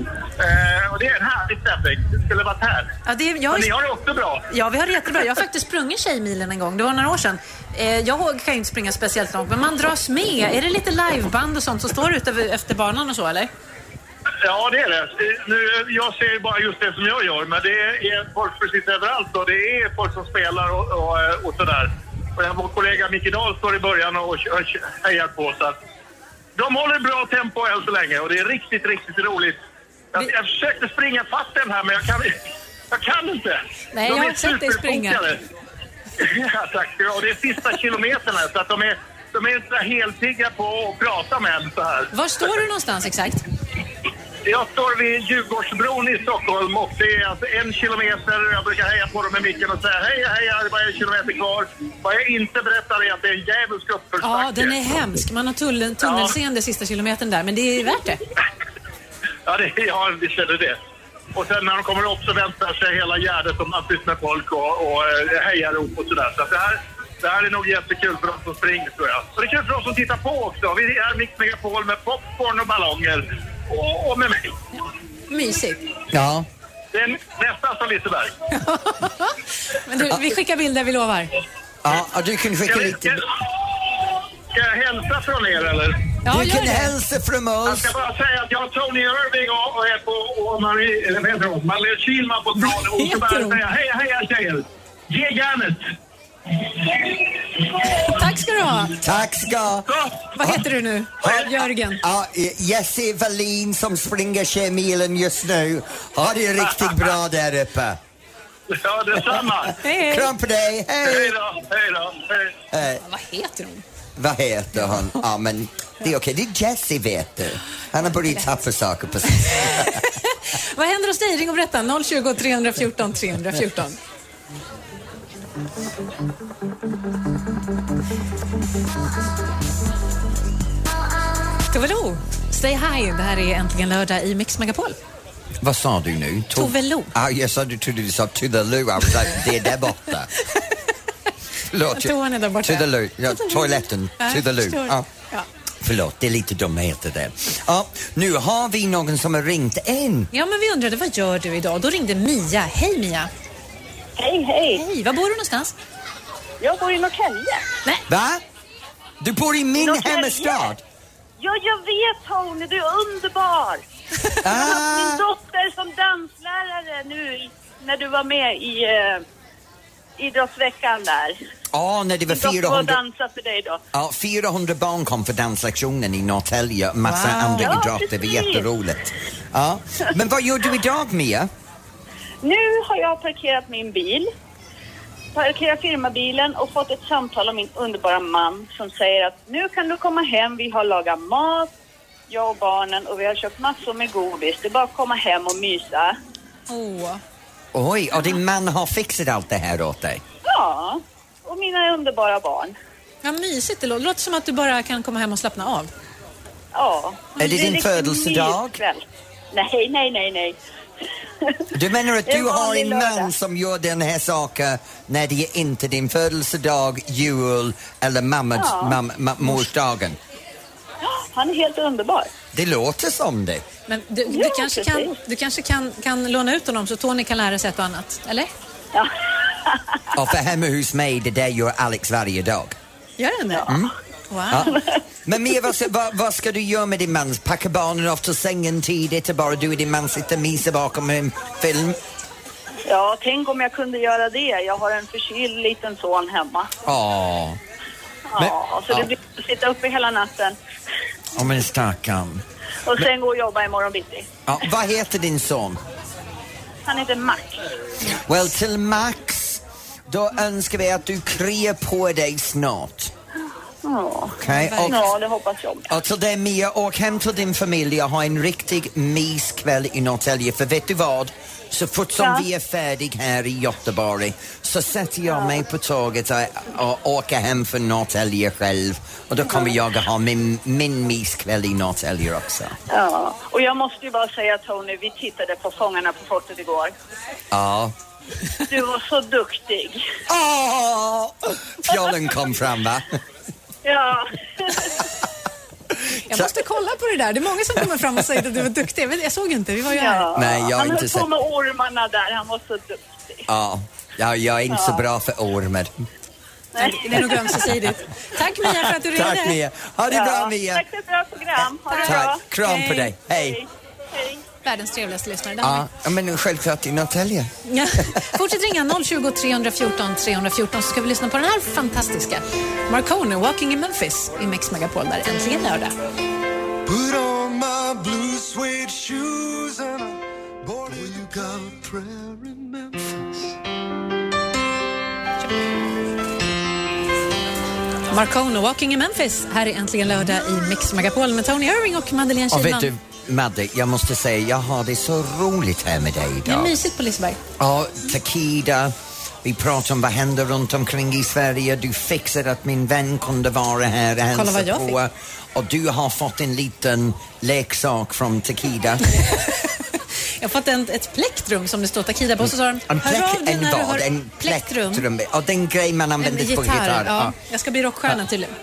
[0.44, 1.98] Eh, och det är en härlig stämning.
[2.12, 2.92] Det skulle varit här.
[3.06, 4.42] Ja, det, jag, Men ni har det också bra.
[4.52, 5.20] Ja, vi har det jättebra.
[5.24, 6.76] Jag har faktiskt sprungit Tjejmilen en gång.
[6.76, 7.38] Det var några år sedan.
[7.76, 10.50] Eh, jag kan ju inte springa speciellt långt, men man dras med.
[10.54, 13.48] Är det lite liveband och sånt som står ute efter banan och så, eller?
[14.44, 15.08] Ja, det är det.
[15.46, 18.88] Nu, jag ser ju bara just det som jag gör, men det är folk precis
[18.88, 21.90] överallt och det är folk som spelar och, och, eh, och sådär.
[22.36, 24.38] Och jag- vår kollega Micke Dahl står i början och, och
[25.04, 25.54] hejar på.
[25.58, 25.84] Så att
[26.56, 29.56] de håller bra tempo än så länge och det är riktigt, riktigt roligt.
[30.12, 32.20] Jag, jag försökte springa fast den här, men jag kan,
[32.90, 33.60] jag kan inte.
[33.92, 35.20] Nej, de jag har sett dig springa.
[36.52, 36.88] Ja, tack.
[37.16, 38.96] Och det är sista kilometerna, så att de är,
[39.32, 42.06] de är inte helpigga på att prata med en så här.
[42.12, 43.34] Var står du någonstans exakt?
[44.50, 48.52] Jag står vid Djurgårdsbron i Stockholm och det är alltså en kilometer.
[48.52, 50.92] Jag brukar heja på dem med micken och säga hej, hej, det är bara en
[50.92, 51.66] kilometer kvar.
[52.02, 54.44] Vad jag inte berättar är att det är en djävulsk uppförsbacke.
[54.44, 55.30] Ja, den är hemsk.
[55.30, 58.18] Man har tunnel, tunnelseende sista kilometern där, men det är värt det.
[59.44, 60.76] Ja, det, ja, vi känner det.
[61.34, 64.52] Och sen när de kommer upp så väntar sig hela Gärdet och massvis med folk
[64.52, 66.30] och, och eh, hejarop och sådär.
[66.36, 66.80] Så det här,
[67.20, 69.22] det här är nog jättekul för de som springer tror jag.
[69.34, 70.74] Och det är kul för de som tittar på också.
[70.74, 73.18] Vi är Mix Megapol med popcorn och ballonger.
[73.70, 74.50] Och, och med mig.
[75.28, 75.80] Mysigt.
[76.10, 76.44] Ja.
[76.92, 77.08] Det är
[77.40, 78.30] nästan som Liseberg.
[79.88, 81.28] Men du, vi skickar bilder, vi lovar.
[81.82, 82.98] Ja, du kan skicka Ska, lite...
[83.00, 83.16] ska,
[84.50, 85.94] ska jag hälsa från er eller?
[86.24, 87.80] Ja, Du kan hälsa från Jag oss.
[87.82, 91.20] ska bara säga att jag har Tony Irving och, och är på och Marie, eller
[91.20, 91.66] vad heter hon?
[91.66, 92.92] Madeleine Kihlman på tråden.
[92.92, 94.64] Och så bara säga hej, hej tjejer!
[95.06, 95.74] Ge järnet!
[98.20, 98.88] Tack ska du ha.
[99.02, 101.04] Tack ska Så, Vad heter du nu?
[101.50, 101.98] Jörgen.
[102.02, 105.82] Ja, Jesse Wallin som springer Tjejmilen just nu.
[106.16, 107.96] Ha det riktigt bra där uppe.
[108.84, 109.74] Ja, detsamma.
[109.82, 110.16] Hej, hej.
[110.16, 111.30] Kram på dig, Hej hej!
[111.30, 112.12] då, hej då.
[112.70, 112.94] Hej.
[112.94, 113.82] Eh, Vad heter hon?
[114.20, 115.10] vad heter hon?
[115.22, 115.68] Ja, men
[116.04, 116.34] det är okej.
[116.34, 117.50] Det är Jesse, vet du.
[117.92, 120.00] Han har börjat tappa saker på sistone.
[120.76, 121.36] Vad händer hos dig?
[121.36, 122.02] Ring och berätta.
[122.04, 123.96] 020 314 314.
[131.72, 132.16] Tove
[132.50, 133.16] Stay High.
[133.16, 134.94] Det här är Äntligen lördag i Mix Megapol.
[135.60, 136.26] Vad sa du nu?
[136.30, 137.04] To- Tove Lo.
[137.12, 138.80] Ah, jag sa, du trodde du sa to the loo.
[138.80, 140.26] I was like, det är där borta.
[141.70, 142.00] Förlåt.
[142.00, 142.72] Toan är där borta.
[142.72, 143.08] To the loo.
[143.16, 144.10] Ja, toaletten.
[144.18, 144.62] Ja, To the loo.
[144.62, 144.86] förstår.
[144.86, 145.04] Ja.
[145.32, 145.40] Ja.
[145.80, 147.30] Förlåt, det är lite dumheter där.
[147.66, 150.28] Ja, nu har vi någon som har ringt in.
[150.30, 151.80] ja, men vi undrade vad gör du idag?
[151.80, 152.60] Då ringde Mia.
[152.60, 153.28] Hej Mia.
[154.14, 154.84] Hej, hej.
[154.94, 155.74] Hej, var bor du någonstans?
[156.60, 157.54] Jag bor i Norrtälje.
[157.86, 158.40] Nej, Va?
[159.20, 160.16] Du bor i min Norrtälje.
[160.18, 160.76] hemstad?
[161.40, 163.76] Ja, jag vet Tony, du är underbar.
[164.44, 167.48] Jag har haft min Ah, dotter som danslärare nu
[167.84, 169.24] när du var med i uh,
[170.26, 171.38] idrottsveckan där.
[171.72, 173.78] ja, när det var Min dotter var och 400, dansade för dig då.
[173.92, 176.92] ja, 400 barn kom för danslektionen i Norrtälje.
[176.94, 177.36] Massa Wow.
[177.36, 178.18] andra Ja, idrotter.
[178.18, 179.12] Det var jätteroligt.
[179.52, 179.78] Ja.
[180.14, 181.48] Men vad gör du idag, Mia?
[182.42, 182.56] Nu
[182.88, 184.26] har jag parkerat min bil.
[185.34, 189.88] Parkerat firmabilen och fått ett samtal av min underbara man som säger att nu kan
[189.88, 191.70] du komma hem, vi har lagat mat,
[192.28, 194.56] jag och barnen och vi har köpt massor med godis.
[194.62, 196.16] Det är bara att komma hem och mysa.
[196.70, 197.16] Åh.
[197.72, 200.20] Oj, och din man har fixat allt det här åt dig?
[200.44, 201.00] Ja,
[201.44, 202.74] och mina underbara barn.
[203.22, 204.00] Vad mysigt det låter.
[204.00, 205.90] Det låter som att du bara kan komma hem och slappna av.
[206.72, 207.12] Ja.
[207.40, 208.70] Är det en din födelsedag?
[209.54, 210.54] Nej, nej, nej, nej.
[211.74, 213.20] Du menar att du har en lördag.
[213.20, 218.60] man som gör den här saken när det är inte din födelsedag, jul eller mammas,
[218.64, 219.02] Ja.
[219.16, 220.16] mam, morsdagen?
[221.34, 222.24] Han är helt underbar.
[222.52, 223.60] Det låter som det.
[223.86, 225.04] Men du, du Ja, kanske, precis.
[225.04, 227.84] kan, du kanske kan, kan låna ut honom så Tony kan lära sig ett och
[227.84, 228.44] annat, eller?
[228.94, 229.06] Ja.
[230.16, 232.66] Och för hemma hos mig, det där gör Alex varje dag.
[233.16, 233.90] Gör den det?
[234.28, 234.42] Wow.
[234.52, 234.80] Ja.
[235.24, 237.34] Men Mia, vad, ska- vad, vad ska du göra med din man?
[237.44, 240.72] Packa barnen off till sängen tidigt och bara du och din man sitter och myser
[240.72, 241.92] bakom en film?
[242.88, 244.38] ja, tänk om jag kunde göra det.
[244.66, 246.66] Jag har en förkyld liten son hemma.
[246.86, 247.52] Åh,
[248.32, 248.96] Ja, så ja.
[248.98, 250.56] det blir att sitta uppe hela natten
[251.38, 252.42] oh, men stackarn.
[252.86, 254.24] och sen gå och jobba imorgon bitti.
[254.46, 255.78] Ja, vad heter din son?
[256.84, 257.42] Han heter Max.
[258.26, 259.62] Well, till Max,
[260.10, 263.12] då önskar vi att du kryar på dig snart.
[263.82, 264.72] Ja, Okej?
[264.78, 265.98] Och, ja det hoppas jag.
[265.98, 270.00] och till dig Mia, åk hem till din familj och ha en riktig myskväll i
[270.00, 270.52] Norrtälje.
[270.52, 271.32] För vet du vad?
[271.70, 272.40] Så fort som Ja.
[272.44, 276.36] vi är färdiga här i Göteborg så sätter jag mig på tåget och,
[276.88, 279.00] och åker hem från Norrtälje själv.
[279.28, 282.64] Och då kommer jag att ha min, min myskväll i Norrtälje också.
[282.88, 286.88] Ja, och jag måste ju bara säga Tony, vi tittade på Fångarna på fortet igår.
[287.50, 287.92] Ja.
[288.70, 290.04] Du var så duktig.
[290.30, 291.30] Åh!
[291.92, 293.02] Fjollen kom fram va?
[293.88, 294.28] Ja.
[296.28, 297.32] Jag måste kolla på det där.
[297.32, 299.02] Det är många som kommer fram och säger att du var duktig.
[299.02, 300.20] Jag, vet, jag såg inte, vi var ju här.
[300.20, 300.36] ja.
[300.40, 303.44] Nej, jag Han inte höll på med ormarna där, han var så duktig.
[303.48, 303.80] Ja,
[304.18, 305.86] ja jag är inte så bra för ormar.
[306.72, 308.00] Det är nog ömsesidigt.
[308.38, 309.24] Tack Mia för att du ringde.
[309.24, 309.70] Tack Mia.
[309.96, 310.74] Ha det bra Mia.
[310.74, 311.78] Tack för ett bra program.
[311.84, 312.38] Ha det bra.
[312.48, 312.96] Kram på Hej.
[312.96, 313.14] dig.
[313.28, 313.68] Hej.
[314.12, 314.38] Hej.
[314.68, 315.54] Världens trevligaste lyssnare.
[315.54, 317.46] Det Ja, ja, men självklart i Norrtälje.
[317.72, 317.86] Ja.
[318.38, 322.42] Fortsätt ringa 020 314 314 så ska vi lyssna på den här fantastiska
[322.90, 325.90] Marconi, Walking in Memphis i Mix Megapol där äntligen lördag.
[326.86, 333.38] Put on my blue suede shoes and I boarded you got a prayer in Memphis.
[338.14, 339.46] Marconi, Walking in Memphis.
[339.52, 342.98] Här är äntligen lördag i Mix Megapol med Tony Irving och Madeleine Kihlman.
[343.28, 346.62] Madde, jag måste säga, jag har det så roligt här med dig Det är idag.
[346.62, 347.36] mysigt på Liseberg.
[347.58, 348.92] Ja, Takida,
[349.42, 351.76] vi pratar om vad händer runt omkring i Sverige.
[351.76, 355.08] Du fixade att min vän kunde vara här och hälsa vad jag på.
[355.52, 358.98] Och du har fått en liten leksak från Takida.
[360.40, 362.48] Jag har fått en, ett plektrum som det står Takida på.
[362.48, 363.86] Så sa de, En, hör plek, av dig en när du vad?
[363.86, 364.92] har En plektrum.
[364.92, 365.20] plektrum.
[365.32, 366.62] Och den grej man använder på gitarr.
[366.64, 367.04] gitarr.
[367.06, 367.32] Ja.
[367.50, 368.54] Jag ska bli rockstjärna tydligen.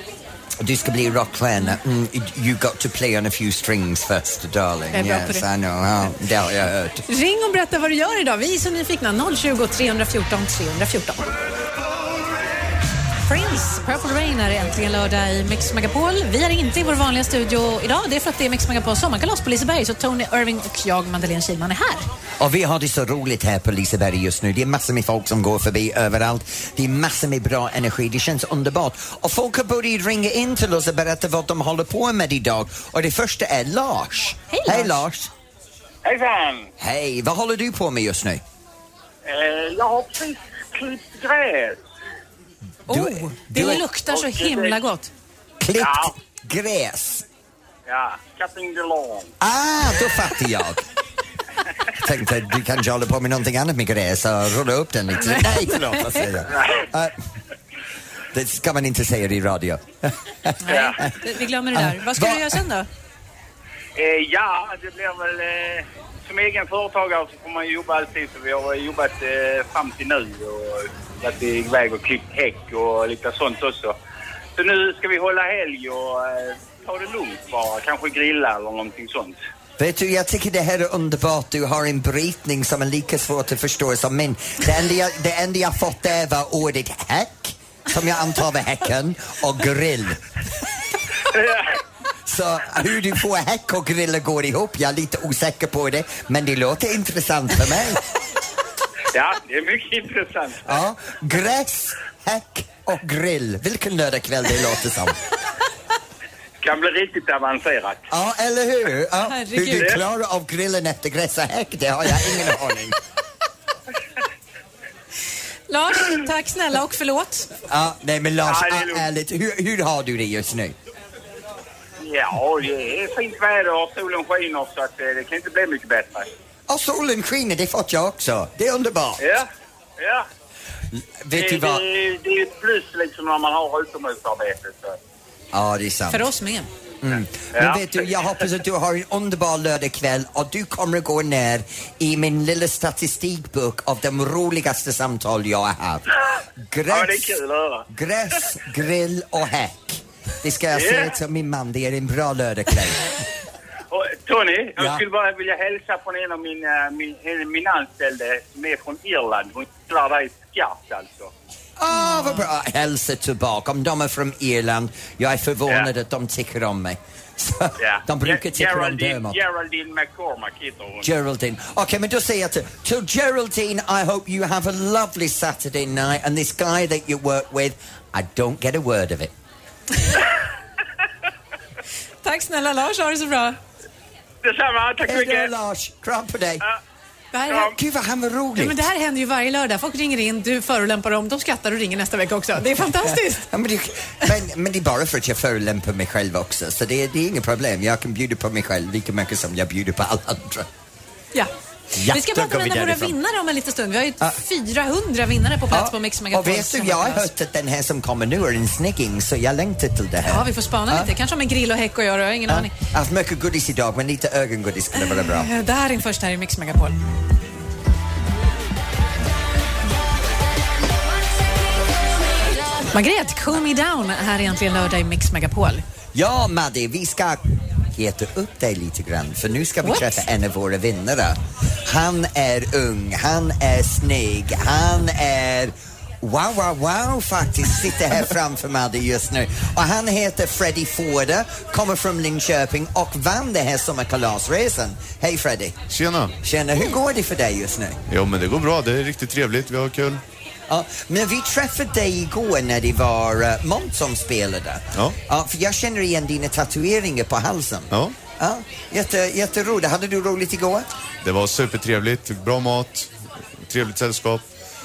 [0.60, 1.78] Du ska bli rockstjärna.
[1.86, 4.90] Mm, you got to play on a few strings first, darling.
[4.94, 5.54] Jag är bra på yes, det.
[5.54, 5.72] I know.
[5.72, 7.02] Ja, det har jag hört.
[7.08, 8.38] Ring och berätta vad du gör idag.
[8.38, 9.36] Vi är så nyfikna.
[9.36, 11.16] 020 314 314.
[13.30, 16.14] Prince, Purple Rain är äntligen lördag i Mix Megapol.
[16.30, 18.00] Vi är inte i vår vanliga studio idag.
[18.10, 19.86] Det är för att det är Mix Megapols sommarkalas på Liseberg.
[19.86, 21.96] Så Tony Irving och jag, Madeleine Kihlman, är här.
[22.40, 24.54] Och vi har det så roligt här på Liseberg just nu.
[24.54, 26.46] Det är massor med folk som går förbi överallt.
[26.76, 28.10] Det är massor med bra energi.
[28.10, 28.94] Det känns underbart.
[29.22, 32.34] Och folk har börjat ringa in till oss och berätta vad de håller på med
[32.34, 32.70] idag.
[32.92, 34.36] Och det första är Lars.
[34.48, 34.88] Hej, Hej Lars.
[34.88, 35.32] Lars.
[36.02, 36.66] Hejsan!
[36.78, 38.32] Hej, vad håller du på med just nu?
[38.32, 40.38] Eh, jag har precis
[40.72, 41.78] klippt gräs.
[42.88, 45.12] Oh, det du är- luktar så himla gott.
[45.60, 46.16] Klippt Ja.
[46.42, 47.26] gräs.
[47.88, 49.24] Ja, cutting the lawn.
[49.38, 50.66] Ah, då fattar jag.
[52.08, 55.40] Tänkte du kanske håller på med någonting annat med gräs och rulla upp den lite.
[55.44, 56.46] Nej, förlåt, vad säger jag?
[56.92, 57.10] Ah,
[58.34, 59.78] det ska man inte säga i radio.
[60.42, 60.94] Ja.
[61.24, 62.04] Vi- Vi glömmer det där.
[62.06, 62.76] Vad ska Va- du göra sen då?
[63.96, 65.40] Eh, ja, det blir väl...
[65.80, 65.86] Eh,
[66.28, 68.30] som egen företagare så får man jobba alltid.
[68.34, 73.10] Så vi har jobbat eh, fram till nu och varit iväg och klippt häck och
[73.10, 73.96] lite sånt också.
[74.56, 77.80] Så nu ska vi hålla helg och eh, ta det lugnt bara.
[77.80, 79.38] Kanske grilla eller någonting sånt.
[79.80, 81.52] Vet du, jag tycker det här är underbart.
[81.52, 84.36] Du har en brytning som är lika svårt att förstå som min.
[84.66, 88.62] Det enda jag, det enda jag fått där var ordet häck, som jag antar var
[88.62, 90.08] häcken, och grill.
[92.26, 95.90] Så hur du får häck och grill att gå ihop, jag är lite osäker på
[95.90, 97.88] det, men det låter intressant för mig.
[99.14, 100.54] Ja, det är mycket intressant.
[100.68, 101.88] Ja, gräs,
[102.26, 103.60] häck och grill.
[103.64, 105.08] Vilken lördagkväll det låter som.
[106.60, 107.98] kan bli riktigt avancerat.
[108.12, 109.08] Ja, eller hur?
[109.12, 112.92] Ja, hur du klarar av grillen efter gräs och häck, det har jag ingen aning.
[115.68, 117.50] Lars, tack snälla och förlåt.
[117.70, 120.74] Ja, nej men Lars, Ja, det är ärligt, hur, hur har du det just nu?
[122.16, 125.68] Ja, det är fint väder och solen skiner så att eh, det kan inte bli
[125.68, 126.20] mycket bättre.
[126.68, 128.48] Och solen skiner, det fått jag också.
[128.58, 129.18] Det är underbart.
[129.22, 129.48] Ja,
[129.98, 130.26] ja.
[131.26, 131.82] Vet det, du vad?
[131.82, 134.68] Det, det är ett plus liksom när man har utomhusarbete.
[134.82, 134.88] Så.
[135.52, 136.12] Ja, det är sant.
[136.12, 136.60] För oss med.
[137.00, 137.76] Men Ja.
[137.80, 141.22] vet du, jag hoppas att du har en underbar lördagkväll och du kommer att gå
[141.22, 141.62] ner
[141.98, 146.06] i min lilla statistikbok av de roligaste samtal jag har haft.
[146.72, 147.86] Gräs, Ja, det är kul att höra.
[147.90, 149.72] gräs, grill och häck.
[150.46, 150.90] Det ska jag Ja.
[150.90, 152.88] säga till min man, det är en bra lördagkväll.
[153.90, 154.96] Och, Tony, jag Ja.
[154.96, 158.78] skulle bara vilja hälsa från en av min, eh, min, en- min anställde som är
[158.84, 159.52] från Irland.
[159.54, 161.24] Hon gillar dig skarpt alltså.
[161.82, 162.64] Åh, vad bra!
[162.74, 163.72] Hälsa tillbaka.
[163.72, 166.02] Om de är från Irland, jag är förvånad Ja.
[166.02, 166.98] att de tycker om mig.
[167.36, 168.02] Så, Ja.
[168.08, 169.36] De brukar tycka om Geraldine, Dermot.
[169.36, 171.02] Geraldine McCormack heter hon.
[171.04, 171.58] Geraldine.
[171.76, 175.86] Okay, men då säger jag till, to Geraldine, I hope you have a lovely Saturday
[175.86, 177.76] night and this guy that you work with,
[178.14, 179.32] I don't get a word of it.
[182.24, 183.54] Tack snälla Lars, ha det så bra.
[184.44, 185.50] Detsamma, tack så mycket.
[185.50, 186.58] Lars, kram på dig.
[186.60, 186.80] Ja.
[187.32, 188.68] Det här, Gud vad han var ja, rolig.
[188.68, 189.82] men det här händer ju varje lördag.
[189.82, 192.60] Folk ringer in, du förolämpar dem, de skrattar och ringer nästa vecka också.
[192.64, 193.40] Det är fantastiskt.
[193.50, 193.80] Ja, men, det,
[194.28, 197.20] men, men det är bara för att jag förolämpar mig själv också, så det, det
[197.20, 197.84] är inget problem.
[197.84, 200.66] Jag kan bjuda på mig själv lika mycket som jag bjuder på alla andra.
[201.34, 201.46] Ja.
[202.08, 203.92] Ja, vi ska prata vi en av våra vinnare om en liten stund.
[203.92, 204.32] Vi har ju Ja.
[204.76, 207.68] 400 vinnare på plats på Mix och Megapols vet du, jag har hört att den
[207.68, 210.38] här som kommer nu är en snigging, så jag längtar till det här.
[210.40, 211.16] Ja, vi får spana lite.
[211.16, 212.72] Kanske om en grill och häck att göra, jag har ingen aning.
[212.80, 215.36] Jag har haft mycket godis idag, men lite ögongodis skulle vara bra.
[215.52, 216.92] Eh, Darin först här i Mix Megapol.
[222.94, 225.82] Margret, Cool Me Down här är egentligen lördag i Mix Megapol.
[226.14, 227.36] Ja, Madde, vi ska
[227.96, 230.00] heta upp dig lite grann för nu ska vi What?
[230.00, 231.36] träffa en av våra vinnare.
[231.94, 235.70] Han är ung, han är snygg, han är
[236.22, 239.48] Wow, wow, wow faktiskt sitter här framför Madde just nu.
[239.76, 244.90] Och han heter Freddy Forder, kommer från Linköping och vann det här sommarkalasresan.
[245.20, 245.72] Hej Freddy!
[245.90, 246.30] Tjena!
[246.44, 247.88] Tjena, hur går det för dig just nu?
[248.12, 248.82] Jo, men det går bra.
[248.82, 249.72] Det är riktigt trevligt.
[249.72, 250.18] Vi har kul.
[250.68, 254.82] Ja, men vi träffade dig igår när det var uh, Måns som spelade.
[254.98, 255.12] Ja.
[255.28, 257.82] Ja, för jag känner igen dina tatueringar på halsen.
[257.90, 258.58] Ja, Ja,
[258.92, 259.92] jätte, jätteroligt.
[259.92, 260.82] Hade du roligt igår?
[261.26, 262.32] det var supertrevligt.
[262.46, 263.10] Bra mat,
[263.68, 264.42] trevligt sällskap.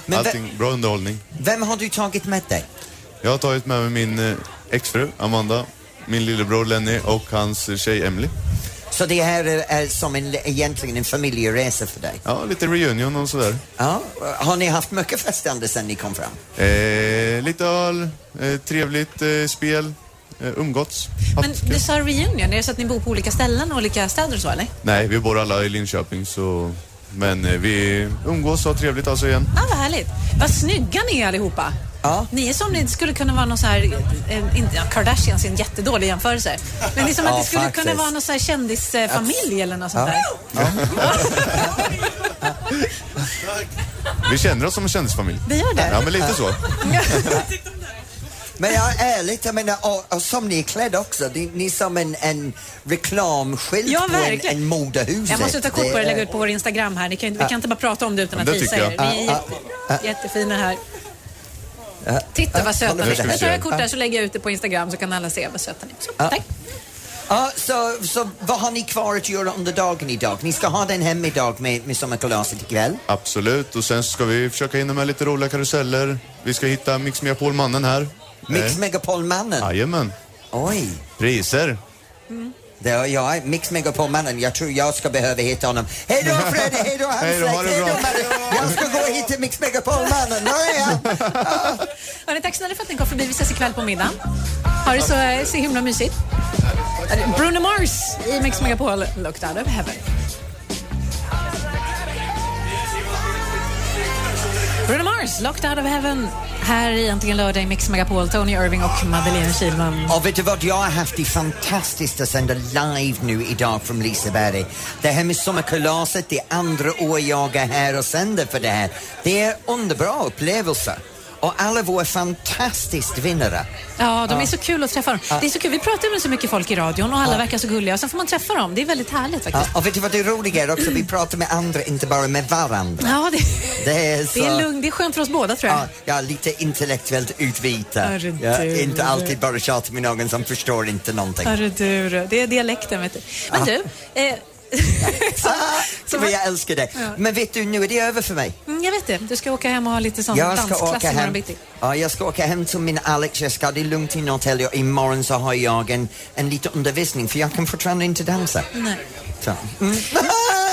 [0.06, 1.18] Men Allting, bra underhållning.
[1.38, 2.64] Vem har du tagit med dig?
[3.22, 4.36] Jag har tagit med mig min eh,
[4.70, 5.66] exfru Amanda,
[6.06, 8.28] min lillebror Lenny och hans tjej Emily.
[9.00, 12.20] Så det här är, är som en, egentligen en familjeresa för dig?
[12.24, 13.56] Ja, lite reunion och sådär.
[13.76, 14.02] Ja.
[14.36, 16.30] Har ni haft mycket festande sen ni kom fram?
[16.56, 18.08] Eh, lite öl,
[18.40, 19.94] eh, trevligt eh, spel,
[20.40, 21.08] eh, umgåtts.
[21.40, 24.34] Men du sa reunion, är det så att ni bor på olika ställen, olika städer
[24.34, 24.66] och så eller?
[24.82, 26.72] Nej, vi bor alla i Linköping så...
[27.16, 29.48] Men eh, vi umgås och har trevligt alltså igen.
[29.56, 30.08] Ah, vad härligt.
[30.40, 31.72] Vad snygga ni är allihopa.
[32.02, 32.26] Ja.
[32.30, 33.92] Ni är som ni skulle kunna vara någon så här,
[34.28, 36.56] eh, inte, ja, Kardashians är en jättedålig jämförelse.
[36.96, 37.84] Men det är som att Ja, det skulle faktiskt.
[37.86, 40.10] kunna vara någon så här kändisfamilj eller något sånt
[40.52, 40.60] Ja.
[40.62, 40.70] där.
[44.30, 45.38] Vi känner oss som en kändisfamilj.
[45.48, 45.88] Det gör det?
[45.92, 46.54] Ja, men lite så.
[48.60, 51.30] Men jag är ärligt, jag menar, och, och som ni är klädda också.
[51.34, 52.52] Ni, ni är som en, en
[52.84, 54.56] reklamskylt Ja, på en, verkligen.
[54.56, 55.30] en modehuset.
[55.30, 57.08] Jag måste ta kort på det och lägga ut på vår Instagram här.
[57.08, 58.92] Ni kan, vi kan inte bara prata om det utan att Det visa tycker jag.
[58.92, 59.10] er.
[59.12, 59.30] Ni är
[59.90, 60.76] jätte, jättefina här.
[62.32, 63.26] Titta vad söta ni är.
[63.26, 65.30] Nu tar jag kort där så lägger jag ut det på Instagram så kan alla
[65.30, 66.04] se vad söta ni är.
[66.04, 66.28] Så, Ja.
[66.28, 66.42] tack.
[67.28, 70.38] Ja, så, så vad har ni kvar att göra under dagen idag?
[70.40, 72.96] Ni ska ha den hem idag med, med sommarkalaset ikväll?
[73.06, 76.18] Absolut, och sen ska vi försöka hinna med lite roliga karuseller.
[76.42, 78.06] Vi ska hitta Mix Megapol-mannen här.
[78.48, 79.60] Mix Megapol-mannen?
[79.62, 80.12] Jajamän.
[80.50, 80.88] Oj.
[81.18, 81.76] Priser.
[82.78, 84.40] Det är jag, Mix Megapol-mannen.
[84.40, 85.86] Jag tror jag ska behöva hitta honom.
[86.08, 87.94] Hej då Freddy, hej då Hej då, ha Hamsläck, det hej då bra.
[88.02, 88.60] Marie.
[88.62, 90.44] Jag ska gå och hitta Mix Megapol-mannen.
[90.44, 90.98] Var är jag?
[92.26, 93.26] Hörni, tack snälla för att ni kom förbi.
[93.26, 94.12] Vi ses ikväll på middagen.
[94.86, 96.14] Ha det så, så himla mysigt.
[97.36, 97.90] Bruno Mars
[98.26, 99.94] i Mix Megapol, Looked Out of Heaven.
[104.86, 106.28] Bruno Mars, Locked Out of Heaven.
[106.70, 110.10] Här i Äntligen lördag i Mix Megapol, Tony Irving och Madeleine Kihlman.
[110.16, 114.00] Och vet du vad, jag har haft det fantastiskt att sända live nu idag från
[114.00, 114.66] Liseberg.
[115.02, 118.90] Det här med sommarkalaset, det andra år jag är här och sänder för det här.
[119.22, 120.98] Det är underbara upplevelser.
[121.40, 123.66] Och alla våra fantastiskt vinnare.
[123.98, 125.20] Ja, de är så kul att träffa dem.
[125.40, 125.70] Det är så kul.
[125.70, 127.94] Vi pratar med så mycket folk i radion och alla verkar så gulliga.
[127.94, 128.74] Och sen får man träffa dem.
[128.74, 129.76] Det är väldigt härligt faktiskt.
[129.76, 130.90] och vet du vad det roliga är också?
[130.90, 133.08] Vi pratar med andra, inte bara med varandra.
[133.08, 133.38] Ja, det,
[133.84, 134.38] Det är, så...
[134.38, 134.82] det är lugnt.
[134.82, 135.80] Det är skönt för oss båda tror jag.
[136.04, 138.00] Ja, lite intellektuellt utvita.
[138.00, 141.46] Herre Ja, inte alltid bara tjata med någon som förstår inte någonting.
[141.46, 143.20] Hörru du, det är dialekten vet du.
[143.52, 143.82] Men du,
[144.14, 144.34] eh,
[146.06, 146.88] Så vad jag älskar det.
[146.94, 147.00] Ja.
[147.16, 148.52] Men vet du, nu är det över för mig.
[148.66, 149.18] mm, jag vet det.
[149.18, 151.42] Du ska åka hem och ha lite sån Jag ska dansklass åka imorgon hem.
[151.80, 153.40] Ja, jag ska åka hem till min Alex.
[153.40, 157.28] Jag ska det lugnt i Norrtälje och imorgon så har jag en, en liten undervisning
[157.28, 158.62] för jag kan fortfarande inte dansa.
[158.72, 158.96] Nej.
[159.40, 159.52] Så.
[159.80, 159.96] Mm.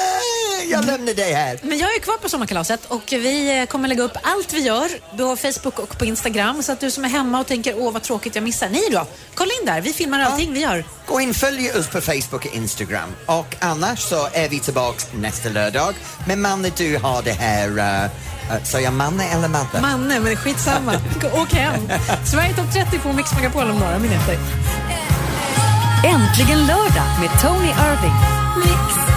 [0.69, 1.59] jag lämnar dig här.
[1.63, 5.17] Men jag är kvar på sommarkalaset och vi eh, kommer lägga upp allt vi gör
[5.17, 6.63] på Facebook och på Instagram.
[6.63, 8.69] Så att du som är hemma och tänker åh vad tråkigt jag missar.
[8.69, 9.81] Ni då, kolla in där.
[9.81, 10.83] Vi filmar allting vi gör.
[11.05, 13.09] Gå in, följ oss på Facebook och Instagram.
[13.25, 15.95] Och annars så är vi tillbaka nästa lördag.
[16.27, 17.69] Men Manne, du har det här...
[17.69, 18.11] Uh,
[18.55, 19.81] uh, sa jag Manne eller Madde?
[19.81, 20.93] Manne, men skitsamma.
[21.33, 21.89] Åk hem.
[22.25, 24.37] Sverige topp 30 på Mix Megapol om några minuter.
[26.05, 29.16] Äntligen lördag med Tony Irving.